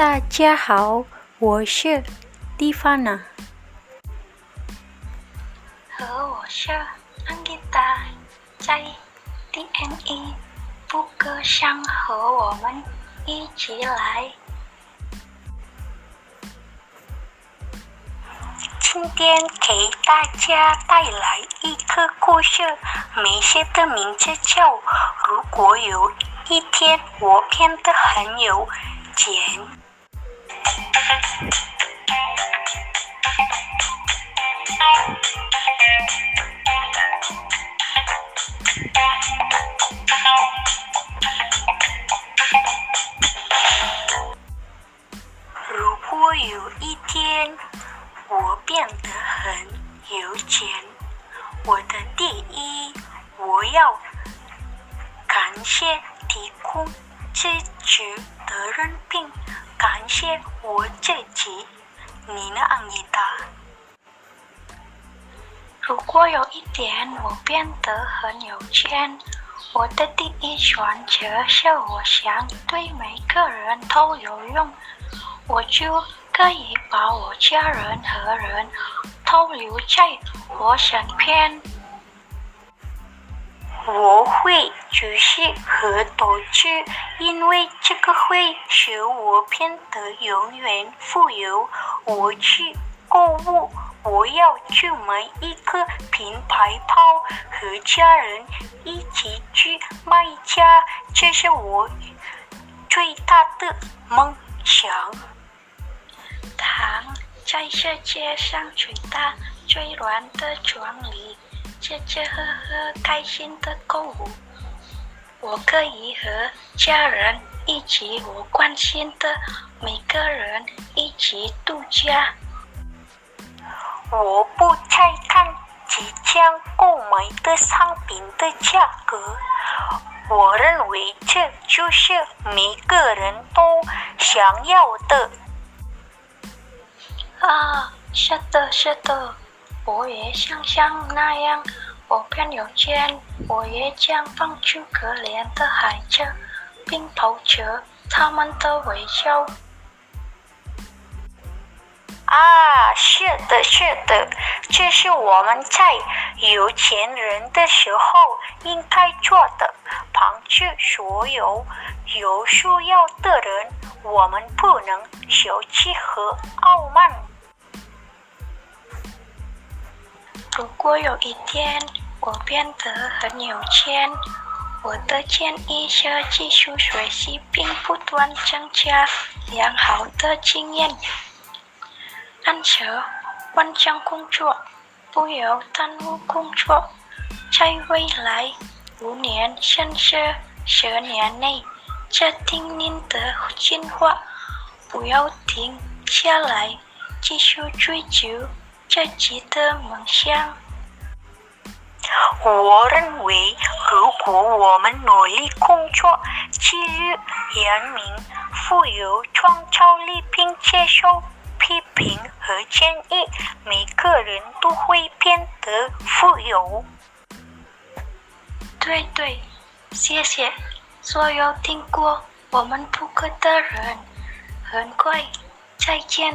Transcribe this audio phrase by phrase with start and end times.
[0.00, 1.04] 大家好，
[1.38, 2.02] 我是
[2.56, 3.20] 蒂凡娜。
[5.90, 6.72] 和我是
[7.28, 7.98] 安吉达，
[8.56, 8.82] 在
[9.52, 10.34] DNA
[10.88, 12.82] 不歌相和我们
[13.26, 14.32] 一起来。
[18.80, 22.62] 今天给大家带来一个故事，
[23.16, 24.66] 名字的名字叫
[25.28, 26.10] 《如果有
[26.48, 28.66] 一天我变得很有
[29.14, 29.34] 钱》。
[45.68, 47.56] 如果有一天
[48.28, 49.66] 我变得很
[50.16, 50.68] 有钱，
[51.64, 52.92] 我的第一，
[53.38, 53.98] 我要
[55.26, 56.86] 感谢提供
[57.32, 57.48] 支
[57.82, 58.02] 持
[58.46, 59.30] 的人并
[59.80, 61.66] 感谢我自己。
[62.26, 63.18] 你呢，安妮达？
[65.80, 69.18] 如果有一天我变得很有钱，
[69.72, 74.70] 我的第一选择是我想对每个人都有用，
[75.46, 75.98] 我就
[76.30, 78.68] 可以把我家人和人
[79.24, 80.18] 都留在
[80.58, 81.58] 我身边。
[83.86, 86.68] 我会继续和投资，
[87.18, 91.68] 因为这个会使我变得永远富有。
[92.04, 92.76] 我去
[93.08, 93.70] 购物，
[94.02, 96.94] 我要去买一个品牌包，
[97.50, 98.44] 和家人
[98.84, 100.84] 一起去卖家，
[101.14, 101.88] 这是我
[102.88, 103.74] 最大的
[104.08, 104.34] 梦
[104.64, 104.90] 想。
[106.56, 107.02] 糖
[107.46, 109.34] 在世界上最大、
[109.66, 111.36] 最软的床里，
[111.80, 114.28] 吃吃喝喝，开心的购物。
[115.40, 119.34] 我可以和家人一起，我关心的
[119.80, 120.64] 每个人
[120.94, 122.34] 一起度假。
[124.10, 125.46] 我不再看
[125.88, 129.18] 即将购买的商品的价格，
[130.28, 132.12] 我认为这就是
[132.44, 133.62] 每个人都
[134.18, 135.30] 想要的。
[137.40, 139.34] 啊，是的，是的，
[139.84, 141.64] 我也想像那样，
[142.06, 143.18] 我变有钱，
[143.48, 146.24] 我也将放出可怜的孩子，
[146.86, 149.44] 并抱着他们的微笑。
[152.26, 154.28] 啊，是的，是的，
[154.68, 155.82] 这是我们在
[156.52, 159.74] 有钱人的时候应该做的，
[160.12, 161.66] 帮助所有
[162.14, 163.68] 有需要的人。
[164.02, 167.12] 我们不能小气和傲慢。
[170.60, 171.80] 如果有一天
[172.20, 174.10] 我变得很有钱，
[174.82, 179.08] 我的建议是继续学习并不断增加
[179.52, 180.94] 良好的经验。
[182.44, 182.84] 按时
[183.54, 184.54] 完成工作，
[185.10, 186.86] 不要耽误工作。
[187.58, 188.52] 在未来
[189.00, 190.18] 五年甚至
[190.66, 191.64] 十年内，
[192.10, 194.22] 坚定您的计划，
[194.90, 196.78] 不要停下来，
[197.22, 198.28] 继续追求
[198.90, 200.52] 自己的梦想。
[202.42, 203.56] 我认为，
[203.92, 206.18] 如果我们努力工作，
[206.50, 207.16] 纪律
[207.54, 208.04] 严明，
[208.52, 211.22] 富有创造力，并接受
[211.60, 213.28] 批评和建议，
[213.64, 216.84] 每个人都会变得富有。
[218.80, 219.40] 对对，
[219.92, 220.52] 谢谢
[221.00, 222.20] 所有听过
[222.50, 223.96] 我们播客的人，
[224.64, 225.24] 很快
[225.78, 226.34] 再见。